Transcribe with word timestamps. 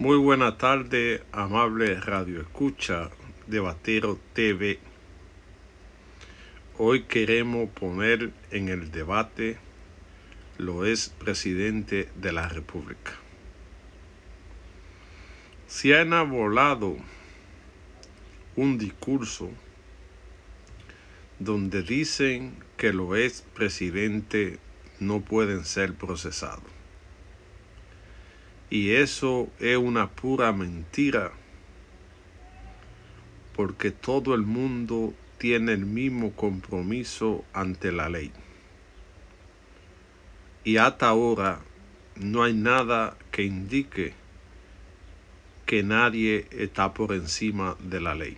Muy 0.00 0.16
buena 0.16 0.56
tarde, 0.56 1.22
amable 1.30 2.00
Radio 2.00 2.40
Escucha 2.40 3.10
de 3.46 3.60
Batero 3.60 4.18
TV. 4.32 4.78
Hoy 6.78 7.02
queremos 7.02 7.68
poner 7.68 8.32
en 8.50 8.70
el 8.70 8.92
debate 8.92 9.58
lo 10.56 10.86
es 10.86 11.10
presidente 11.10 12.08
de 12.14 12.32
la 12.32 12.48
República. 12.48 13.12
Se 15.66 15.94
ha 15.94 16.00
enarbolado 16.00 16.96
un 18.56 18.78
discurso 18.78 19.50
donde 21.38 21.82
dicen 21.82 22.54
que 22.78 22.94
lo 22.94 23.16
es 23.16 23.42
presidente 23.52 24.60
no 24.98 25.20
pueden 25.20 25.66
ser 25.66 25.92
procesados. 25.92 26.79
Y 28.70 28.92
eso 28.92 29.48
es 29.58 29.76
una 29.76 30.08
pura 30.08 30.52
mentira, 30.52 31.32
porque 33.56 33.90
todo 33.90 34.32
el 34.32 34.42
mundo 34.42 35.12
tiene 35.38 35.72
el 35.72 35.84
mismo 35.86 36.30
compromiso 36.32 37.44
ante 37.52 37.90
la 37.90 38.08
ley. 38.08 38.30
Y 40.62 40.76
hasta 40.76 41.08
ahora 41.08 41.60
no 42.14 42.44
hay 42.44 42.52
nada 42.52 43.16
que 43.32 43.42
indique 43.42 44.12
que 45.66 45.82
nadie 45.82 46.46
está 46.52 46.94
por 46.94 47.12
encima 47.12 47.76
de 47.80 48.00
la 48.00 48.14
ley. 48.14 48.36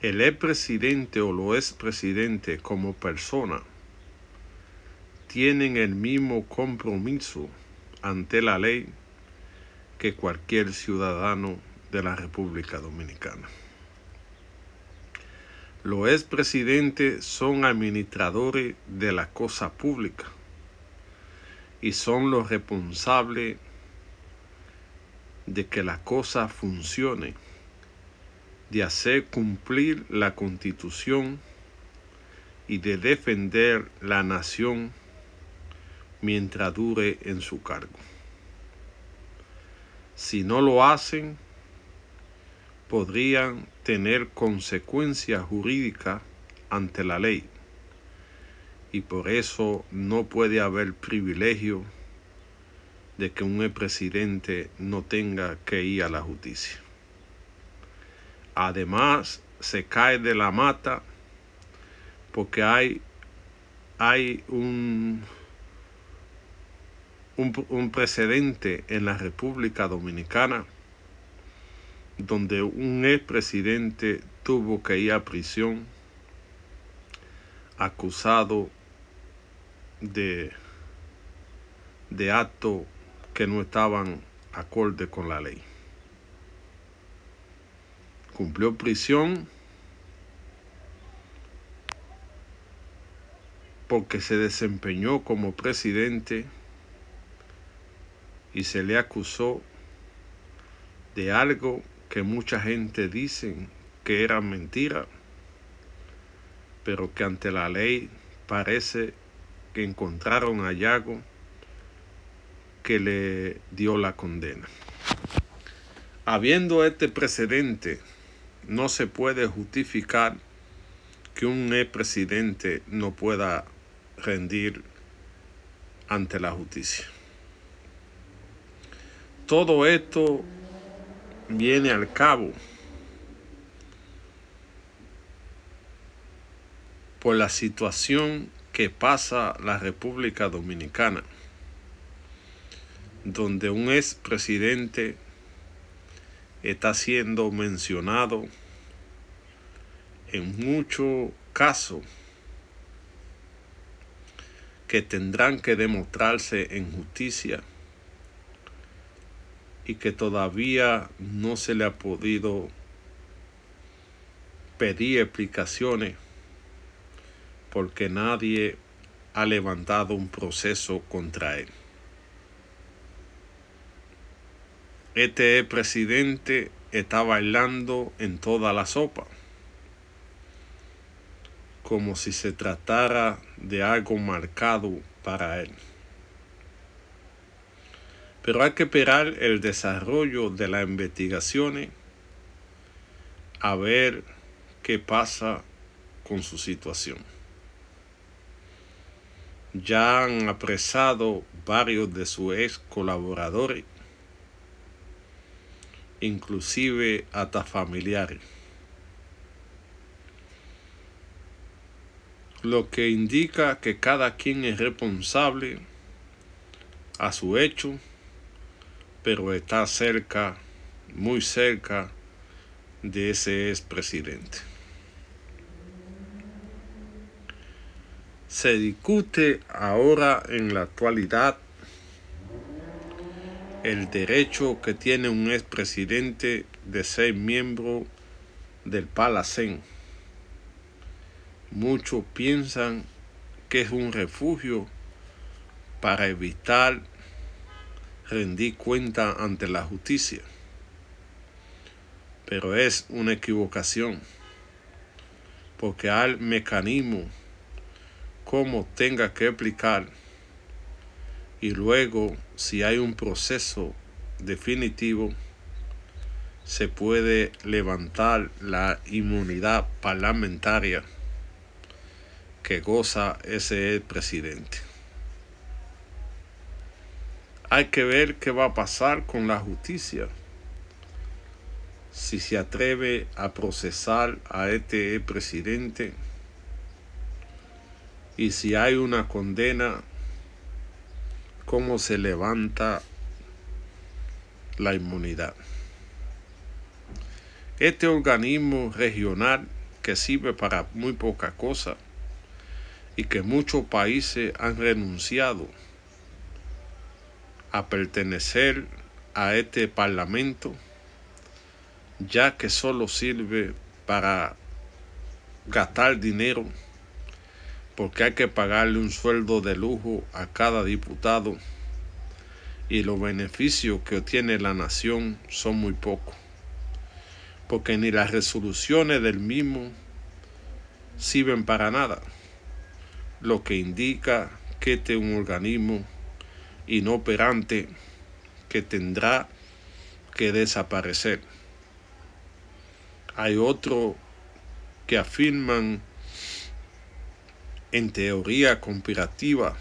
El 0.00 0.20
expresidente 0.20 1.20
o 1.20 1.32
lo 1.32 1.56
expresidente 1.56 2.58
como 2.58 2.92
persona 2.92 3.62
tienen 5.28 5.76
el 5.76 5.94
mismo 5.94 6.46
compromiso 6.46 7.48
ante 8.02 8.40
la 8.42 8.58
ley 8.58 8.86
que 9.98 10.14
cualquier 10.14 10.72
ciudadano 10.72 11.58
de 11.92 12.02
la 12.02 12.16
República 12.16 12.78
Dominicana. 12.78 13.46
Los 15.84 16.08
expresidentes 16.08 17.24
son 17.24 17.64
administradores 17.64 18.74
de 18.86 19.12
la 19.12 19.28
cosa 19.28 19.72
pública 19.72 20.24
y 21.80 21.92
son 21.92 22.30
los 22.30 22.48
responsables 22.48 23.58
de 25.46 25.66
que 25.66 25.82
la 25.82 26.02
cosa 26.04 26.48
funcione, 26.48 27.34
de 28.70 28.82
hacer 28.82 29.26
cumplir 29.26 30.04
la 30.08 30.34
constitución 30.34 31.38
y 32.66 32.78
de 32.78 32.96
defender 32.98 33.90
la 34.00 34.22
nación 34.22 34.92
mientras 36.20 36.74
dure 36.74 37.18
en 37.22 37.40
su 37.40 37.62
cargo. 37.62 37.98
Si 40.14 40.44
no 40.44 40.60
lo 40.60 40.84
hacen, 40.84 41.36
podrían 42.88 43.66
tener 43.82 44.28
consecuencias 44.28 45.44
jurídicas 45.44 46.22
ante 46.70 47.04
la 47.04 47.18
ley 47.18 47.44
y 48.92 49.02
por 49.02 49.28
eso 49.28 49.84
no 49.90 50.24
puede 50.24 50.60
haber 50.60 50.94
privilegio 50.94 51.84
de 53.18 53.32
que 53.32 53.44
un 53.44 53.70
presidente 53.72 54.70
no 54.78 55.02
tenga 55.02 55.56
que 55.64 55.82
ir 55.82 56.04
a 56.04 56.08
la 56.08 56.22
justicia. 56.22 56.78
Además, 58.54 59.42
se 59.60 59.84
cae 59.84 60.18
de 60.18 60.34
la 60.34 60.50
mata 60.50 61.02
porque 62.32 62.62
hay, 62.62 63.02
hay 63.98 64.42
un 64.48 65.22
un, 67.38 67.90
precedente 67.90 68.84
en 68.88 69.04
la 69.04 69.16
República 69.16 69.86
Dominicana 69.86 70.64
donde 72.18 72.62
un 72.62 73.04
expresidente 73.06 74.20
tuvo 74.42 74.82
que 74.82 74.98
ir 74.98 75.12
a 75.12 75.24
prisión 75.24 75.86
acusado 77.78 78.68
de, 80.00 80.50
de 82.10 82.32
actos 82.32 82.82
que 83.34 83.46
no 83.46 83.60
estaban 83.60 84.20
acorde 84.52 85.06
con 85.06 85.28
la 85.28 85.40
ley. 85.40 85.62
Cumplió 88.34 88.74
prisión 88.74 89.46
porque 93.86 94.20
se 94.20 94.36
desempeñó 94.36 95.22
como 95.22 95.52
presidente 95.52 96.46
y 98.58 98.64
se 98.64 98.82
le 98.82 98.98
acusó 98.98 99.62
de 101.14 101.30
algo 101.30 101.80
que 102.08 102.24
mucha 102.24 102.58
gente 102.60 103.06
dice 103.06 103.54
que 104.02 104.24
era 104.24 104.40
mentira, 104.40 105.06
pero 106.82 107.14
que 107.14 107.22
ante 107.22 107.52
la 107.52 107.68
ley 107.68 108.10
parece 108.48 109.14
que 109.74 109.84
encontraron 109.84 110.66
a 110.66 110.72
Yago 110.72 111.22
que 112.82 112.98
le 112.98 113.60
dio 113.70 113.96
la 113.96 114.16
condena. 114.16 114.66
Habiendo 116.24 116.84
este 116.84 117.08
precedente, 117.08 118.00
no 118.66 118.88
se 118.88 119.06
puede 119.06 119.46
justificar 119.46 120.36
que 121.36 121.46
un 121.46 121.72
expresidente 121.72 122.82
no 122.88 123.14
pueda 123.14 123.66
rendir 124.16 124.82
ante 126.08 126.40
la 126.40 126.50
justicia. 126.50 127.06
Todo 129.48 129.86
esto 129.86 130.44
viene 131.48 131.90
al 131.90 132.12
cabo 132.12 132.52
por 137.18 137.34
la 137.34 137.48
situación 137.48 138.50
que 138.74 138.90
pasa 138.90 139.56
la 139.64 139.78
República 139.78 140.50
Dominicana, 140.50 141.22
donde 143.24 143.70
un 143.70 143.90
expresidente 143.90 145.16
está 146.62 146.92
siendo 146.92 147.50
mencionado 147.50 148.44
en 150.30 150.58
muchos 150.58 151.30
casos 151.54 152.02
que 154.86 155.00
tendrán 155.00 155.58
que 155.58 155.74
demostrarse 155.74 156.76
en 156.76 156.92
justicia 156.92 157.62
y 159.88 159.94
que 159.94 160.12
todavía 160.12 161.08
no 161.18 161.56
se 161.56 161.74
le 161.74 161.84
ha 161.84 161.98
podido 161.98 162.68
pedir 164.76 165.20
explicaciones 165.20 166.14
porque 167.72 168.10
nadie 168.10 168.76
ha 169.32 169.46
levantado 169.46 170.14
un 170.14 170.28
proceso 170.28 171.00
contra 171.08 171.58
él. 171.58 171.68
Este 175.14 175.64
presidente 175.64 176.70
está 176.92 177.22
bailando 177.22 178.12
en 178.18 178.38
toda 178.38 178.74
la 178.74 178.84
sopa, 178.84 179.26
como 181.82 182.14
si 182.14 182.32
se 182.32 182.52
tratara 182.52 183.38
de 183.56 183.82
algo 183.82 184.18
marcado 184.18 185.00
para 185.24 185.62
él 185.62 185.72
pero 188.48 188.62
hay 188.62 188.70
que 188.70 188.84
esperar 188.84 189.26
el 189.40 189.60
desarrollo 189.60 190.48
de 190.48 190.68
las 190.68 190.82
investigaciones 190.82 191.90
a 193.60 193.76
ver 193.76 194.24
qué 194.82 194.98
pasa 194.98 195.62
con 196.26 196.42
su 196.42 196.56
situación. 196.56 197.18
Ya 199.74 200.24
han 200.24 200.48
apresado 200.48 201.44
varios 201.66 202.14
de 202.14 202.24
sus 202.24 202.56
ex 202.56 202.78
colaboradores, 202.78 203.84
inclusive 206.22 207.26
hasta 207.32 207.64
familiares. 207.64 208.40
Lo 212.62 212.88
que 212.88 213.10
indica 213.10 213.78
que 213.78 213.98
cada 214.00 214.36
quien 214.36 214.64
es 214.64 214.78
responsable 214.78 215.80
a 217.18 217.30
su 217.32 217.58
hecho 217.58 217.98
pero 219.28 219.52
está 219.52 219.86
cerca, 219.86 220.56
muy 221.14 221.42
cerca 221.42 222.10
de 223.02 223.28
ese 223.28 223.68
expresidente. 223.68 224.56
Se 228.48 228.72
discute 228.78 229.60
ahora 229.68 230.42
en 230.48 230.72
la 230.72 230.80
actualidad 230.80 231.58
el 233.82 234.08
derecho 234.10 234.80
que 234.80 234.94
tiene 234.94 235.28
un 235.28 235.52
expresidente 235.52 236.64
de 236.86 237.04
ser 237.04 237.34
miembro 237.34 238.06
del 238.86 239.04
Palacén. 239.04 239.82
Muchos 241.70 242.24
piensan 242.32 243.04
que 243.68 243.82
es 243.82 243.90
un 243.90 244.10
refugio 244.10 244.86
para 246.00 246.28
evitar 246.28 247.02
rendir 248.28 248.76
cuenta 248.76 249.32
ante 249.32 249.68
la 249.68 249.82
justicia. 249.82 250.40
Pero 252.46 252.76
es 252.76 253.06
una 253.08 253.32
equivocación, 253.32 254.20
porque 255.76 256.10
al 256.10 256.38
mecanismo 256.38 257.28
como 258.44 258.88
tenga 258.94 259.34
que 259.34 259.48
aplicar 259.48 260.06
y 261.60 261.72
luego 261.72 262.34
si 262.56 262.82
hay 262.82 262.96
un 262.96 263.14
proceso 263.14 263.94
definitivo 264.38 265.34
se 266.64 266.88
puede 266.88 267.52
levantar 267.64 268.50
la 268.60 269.00
inmunidad 269.06 269.86
parlamentaria 270.00 271.02
que 272.62 272.80
goza 272.80 273.38
ese 273.44 274.02
presidente. 274.06 274.87
Hay 277.70 277.86
que 277.86 278.02
ver 278.02 278.36
qué 278.36 278.50
va 278.50 278.64
a 278.66 278.74
pasar 278.74 279.26
con 279.26 279.46
la 279.46 279.58
justicia. 279.58 280.28
Si 282.10 282.40
se 282.40 282.56
atreve 282.56 283.26
a 283.36 283.52
procesar 283.52 284.38
a 284.48 284.70
este 284.70 285.20
presidente 285.20 286.14
y 288.38 288.52
si 288.52 288.74
hay 288.74 288.94
una 288.94 289.28
condena, 289.28 290.02
cómo 291.66 291.98
se 291.98 292.16
levanta 292.16 293.02
la 294.78 294.94
inmunidad. 294.94 295.54
Este 297.78 298.06
organismo 298.06 298.94
regional 298.96 299.68
que 300.00 300.16
sirve 300.16 300.54
para 300.54 300.86
muy 300.94 301.12
poca 301.12 301.50
cosa 301.50 301.98
y 303.14 303.24
que 303.24 303.42
muchos 303.42 303.84
países 303.84 304.54
han 304.58 304.78
renunciado 304.78 305.68
a 307.72 307.88
pertenecer 307.88 308.86
a 309.34 309.54
este 309.54 309.88
parlamento, 309.88 310.74
ya 312.18 312.56
que 312.56 312.70
solo 312.70 313.08
sirve 313.08 313.74
para 314.06 314.56
gastar 315.66 316.18
dinero, 316.18 316.64
porque 317.94 318.24
hay 318.24 318.32
que 318.32 318.48
pagarle 318.48 318.98
un 318.98 319.10
sueldo 319.10 319.60
de 319.60 319.76
lujo 319.76 320.24
a 320.32 320.46
cada 320.46 320.84
diputado 320.84 321.56
y 322.88 323.02
los 323.02 323.20
beneficios 323.20 324.00
que 324.04 324.18
obtiene 324.18 324.58
la 324.58 324.72
nación 324.72 325.38
son 325.48 325.76
muy 325.76 325.92
pocos, 325.92 326.34
porque 327.68 327.98
ni 327.98 328.10
las 328.10 328.30
resoluciones 328.30 329.22
del 329.22 329.38
mismo 329.38 329.90
sirven 331.18 331.64
para 331.64 331.90
nada, 331.90 332.22
lo 333.40 333.62
que 333.62 333.76
indica 333.76 334.50
que 334.80 334.94
este 334.94 335.14
es 335.14 335.18
un 335.18 335.34
organismo 335.34 336.04
inoperante 336.88 337.88
que 338.68 338.82
tendrá 338.82 339.48
que 340.34 340.52
desaparecer. 340.52 341.40
Hay 343.36 343.56
otros 343.56 344.16
que 345.06 345.18
afirman 345.18 346.00
en 347.92 348.10
teoría 348.10 348.80
conspirativa 348.80 349.76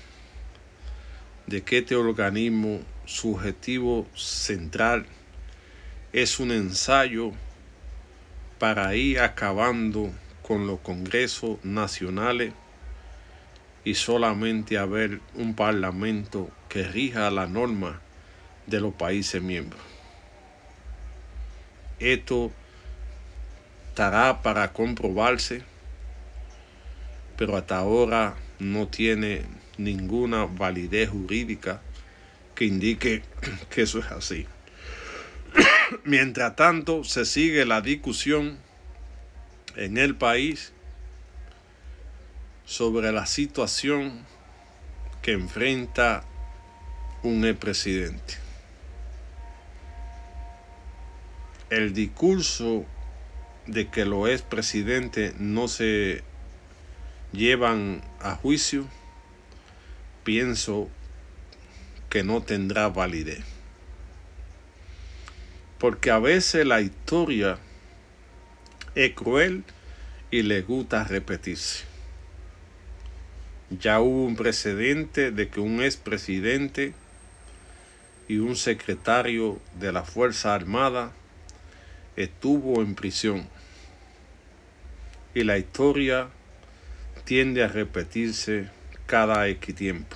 de 1.48 1.64
que 1.64 1.80
este 1.80 1.96
organismo 1.96 2.82
subjetivo 3.06 4.08
central 4.16 5.06
es 6.14 6.40
un 6.40 6.52
ensayo 6.52 7.32
para 8.60 8.96
ir 8.96 9.20
acabando 9.20 10.12
con 10.42 10.68
los 10.68 10.80
congresos 10.80 11.64
nacionales 11.64 12.54
y 13.88 13.96
solamente 13.96 14.78
haber 14.78 15.22
un 15.34 15.56
parlamento 15.56 16.52
que 16.68 16.84
rija 16.84 17.32
la 17.32 17.48
norma 17.48 18.02
de 18.66 18.82
los 18.82 18.94
países 18.94 19.42
miembros. 19.42 19.80
Esto 21.98 22.52
estará 23.88 24.42
para 24.42 24.74
comprobarse, 24.74 25.64
pero 27.38 27.56
hasta 27.56 27.78
ahora 27.78 28.36
no 28.60 28.90
tiene 28.90 29.44
ninguna 29.78 30.44
validez 30.44 31.10
jurídica 31.10 31.82
que 32.56 32.66
indique 32.66 33.24
que 33.70 33.84
eso 33.84 34.00
es 34.00 34.08
así. 34.08 34.48
Mientras 36.04 36.58
tanto, 36.58 37.06
se 37.06 37.24
sigue 37.24 37.66
la 37.66 37.80
discusión 37.80 38.58
en 39.78 39.98
el 39.98 40.18
país 40.18 40.74
sobre 42.68 43.14
la 43.14 43.26
situación 43.26 44.26
que 45.22 45.32
enfrenta 45.32 46.26
un 47.24 47.56
presidente. 47.58 48.36
El 51.70 51.94
discurso 51.94 52.86
de 53.68 53.88
que 53.88 54.04
los 54.04 54.30
expresidentes 54.30 55.40
no 55.40 55.70
se 55.70 56.24
llevan 57.32 58.02
a 58.20 58.36
juicio, 58.36 58.86
pienso 60.26 60.90
que 62.10 62.26
no 62.26 62.44
tendrá 62.44 62.90
validez. 62.90 63.46
Porque 65.78 66.12
a 66.12 66.20
veces 66.20 66.66
la 66.66 66.82
historia 66.82 67.60
es 68.94 69.14
cruel 69.14 69.64
y 70.32 70.42
le 70.42 70.64
gusta 70.64 71.06
repetirse. 71.06 71.97
Ya 73.70 74.00
hubo 74.00 74.24
un 74.24 74.38
precedente 74.38 75.32
de 75.32 75.50
que 75.50 75.60
un 75.60 75.82
expresidente 75.82 76.94
y 78.30 78.38
un 78.38 78.56
secretario 78.56 79.60
de 79.78 79.92
la 79.92 80.04
Fuerza 80.04 80.54
Armada 80.54 81.12
estuvo 82.16 82.82
en 82.82 82.96
prisión. 82.96 83.48
Y 85.34 85.44
la 85.44 85.58
historia 85.58 86.30
tiende 87.26 87.62
a 87.62 87.68
repetirse 87.68 88.70
cada 89.06 89.48
X 89.50 89.76
tiempo. 89.76 90.16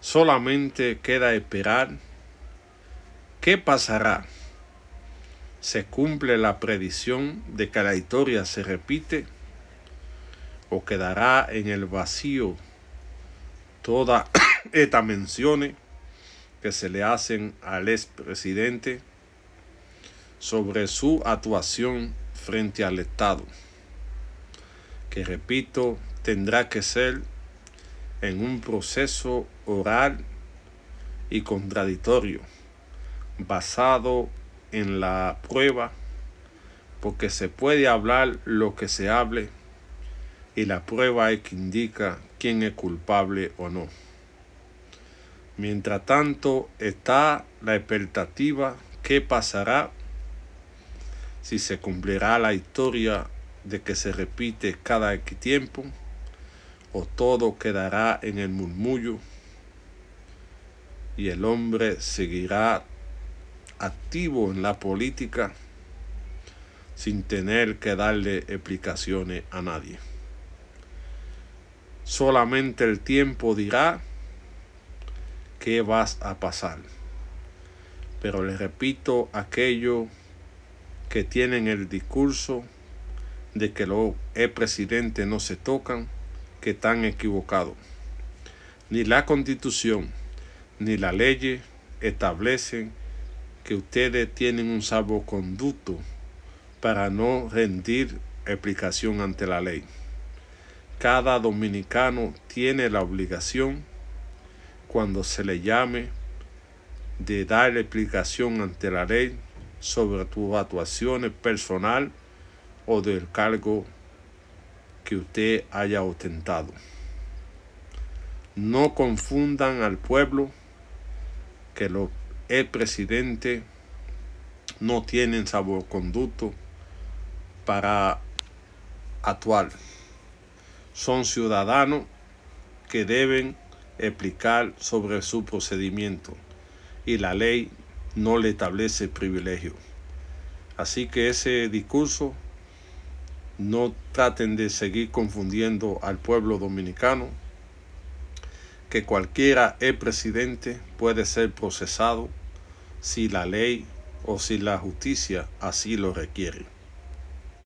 Solamente 0.00 0.98
queda 1.02 1.34
esperar 1.34 1.90
qué 3.40 3.56
pasará. 3.56 4.26
¿Se 5.60 5.84
cumple 5.84 6.36
la 6.36 6.60
predicción 6.60 7.42
de 7.56 7.70
que 7.70 7.82
la 7.82 7.94
historia 7.94 8.44
se 8.44 8.62
repite? 8.62 9.26
¿O 10.74 10.86
quedará 10.86 11.48
en 11.50 11.68
el 11.68 11.84
vacío 11.84 12.56
toda 13.82 14.26
esta 14.72 15.02
menciones 15.02 15.74
que 16.62 16.72
se 16.72 16.88
le 16.88 17.02
hacen 17.02 17.52
al 17.60 17.90
expresidente 17.90 19.02
sobre 20.38 20.86
su 20.86 21.20
actuación 21.26 22.14
frente 22.32 22.84
al 22.84 22.98
Estado, 23.00 23.44
que 25.10 25.24
repito, 25.24 25.98
tendrá 26.22 26.70
que 26.70 26.80
ser 26.80 27.20
en 28.22 28.42
un 28.42 28.62
proceso 28.62 29.46
oral 29.66 30.24
y 31.28 31.42
contradictorio, 31.42 32.40
basado 33.36 34.30
en 34.70 35.00
la 35.00 35.36
prueba, 35.46 35.92
porque 37.02 37.28
se 37.28 37.50
puede 37.50 37.88
hablar 37.88 38.38
lo 38.46 38.74
que 38.74 38.88
se 38.88 39.10
hable 39.10 39.50
y 40.54 40.66
la 40.66 40.84
prueba 40.84 41.30
es 41.30 41.40
que 41.40 41.54
indica 41.54 42.18
quién 42.38 42.62
es 42.62 42.72
culpable 42.72 43.52
o 43.56 43.68
no. 43.68 43.88
Mientras 45.56 46.04
tanto 46.04 46.68
está 46.78 47.44
la 47.62 47.76
expectativa 47.76 48.76
qué 49.02 49.20
pasará 49.20 49.90
si 51.42 51.58
se 51.58 51.78
cumplirá 51.78 52.38
la 52.38 52.54
historia 52.54 53.26
de 53.64 53.82
que 53.82 53.94
se 53.94 54.12
repite 54.12 54.76
cada 54.82 55.16
tiempo 55.18 55.84
o 56.92 57.04
todo 57.04 57.58
quedará 57.58 58.18
en 58.22 58.38
el 58.38 58.48
murmullo 58.48 59.18
y 61.16 61.28
el 61.28 61.44
hombre 61.44 62.00
seguirá 62.00 62.84
activo 63.78 64.50
en 64.52 64.62
la 64.62 64.78
política 64.78 65.52
sin 66.94 67.22
tener 67.22 67.78
que 67.78 67.96
darle 67.96 68.38
explicaciones 68.38 69.44
a 69.50 69.62
nadie. 69.62 70.11
Solamente 72.04 72.84
el 72.84 73.00
tiempo 73.00 73.54
dirá 73.54 74.00
qué 75.58 75.82
vas 75.82 76.18
a 76.20 76.40
pasar. 76.40 76.78
Pero 78.20 78.44
les 78.44 78.58
repito 78.58 79.28
aquello 79.32 80.06
que 81.08 81.24
tienen 81.24 81.68
el 81.68 81.88
discurso 81.88 82.64
de 83.54 83.72
que 83.72 83.86
los 83.86 84.14
presidentes 84.54 85.26
no 85.26 85.40
se 85.40 85.56
tocan, 85.56 86.08
que 86.60 86.70
están 86.70 87.04
equivocados. 87.04 87.74
Ni 88.90 89.04
la 89.04 89.26
constitución 89.26 90.10
ni 90.78 90.96
la 90.96 91.12
ley 91.12 91.62
establecen 92.00 92.92
que 93.64 93.74
ustedes 93.74 94.34
tienen 94.34 94.68
un 94.68 94.82
salvoconducto 94.82 95.98
para 96.80 97.10
no 97.10 97.48
rendir 97.48 98.18
explicación 98.46 99.20
ante 99.20 99.46
la 99.46 99.60
ley. 99.60 99.84
Cada 101.02 101.40
dominicano 101.40 102.32
tiene 102.46 102.88
la 102.88 103.00
obligación 103.00 103.84
cuando 104.86 105.24
se 105.24 105.42
le 105.42 105.60
llame 105.60 106.10
de 107.18 107.44
dar 107.44 107.76
explicación 107.76 108.60
ante 108.60 108.88
la 108.88 109.04
ley 109.04 109.36
sobre 109.80 110.24
tus 110.26 110.54
actuaciones 110.54 111.32
personal 111.32 112.12
o 112.86 113.02
del 113.02 113.28
cargo 113.32 113.84
que 115.02 115.16
usted 115.16 115.64
haya 115.72 116.04
ostentado. 116.04 116.72
No 118.54 118.94
confundan 118.94 119.82
al 119.82 119.98
pueblo 119.98 120.52
que 121.74 121.88
los 121.88 122.10
presidente 122.70 123.64
no 124.78 125.02
tienen 125.02 125.48
conducto 125.88 126.54
para 127.66 128.20
actuar. 129.24 129.68
Son 130.94 131.24
ciudadanos 131.24 132.04
que 132.90 133.04
deben 133.04 133.56
explicar 133.98 134.74
sobre 134.78 135.22
su 135.22 135.44
procedimiento 135.44 136.36
y 137.06 137.18
la 137.18 137.34
ley 137.34 137.70
no 138.14 138.38
le 138.38 138.50
establece 138.50 139.08
privilegio. 139.08 139.74
Así 140.76 141.06
que 141.06 141.28
ese 141.28 141.68
discurso 141.68 142.34
no 143.58 143.94
traten 144.12 144.56
de 144.56 144.70
seguir 144.70 145.10
confundiendo 145.10 145.98
al 146.02 146.18
pueblo 146.18 146.58
dominicano, 146.58 147.28
que 148.90 149.04
cualquiera 149.04 149.76
es 149.80 149.94
presidente 149.94 150.78
puede 150.98 151.24
ser 151.24 151.52
procesado 151.52 152.28
si 153.00 153.28
la 153.28 153.46
ley 153.46 153.86
o 154.24 154.38
si 154.38 154.58
la 154.58 154.78
justicia 154.78 155.48
así 155.60 155.96
lo 155.96 156.12
requiere. 156.12 156.66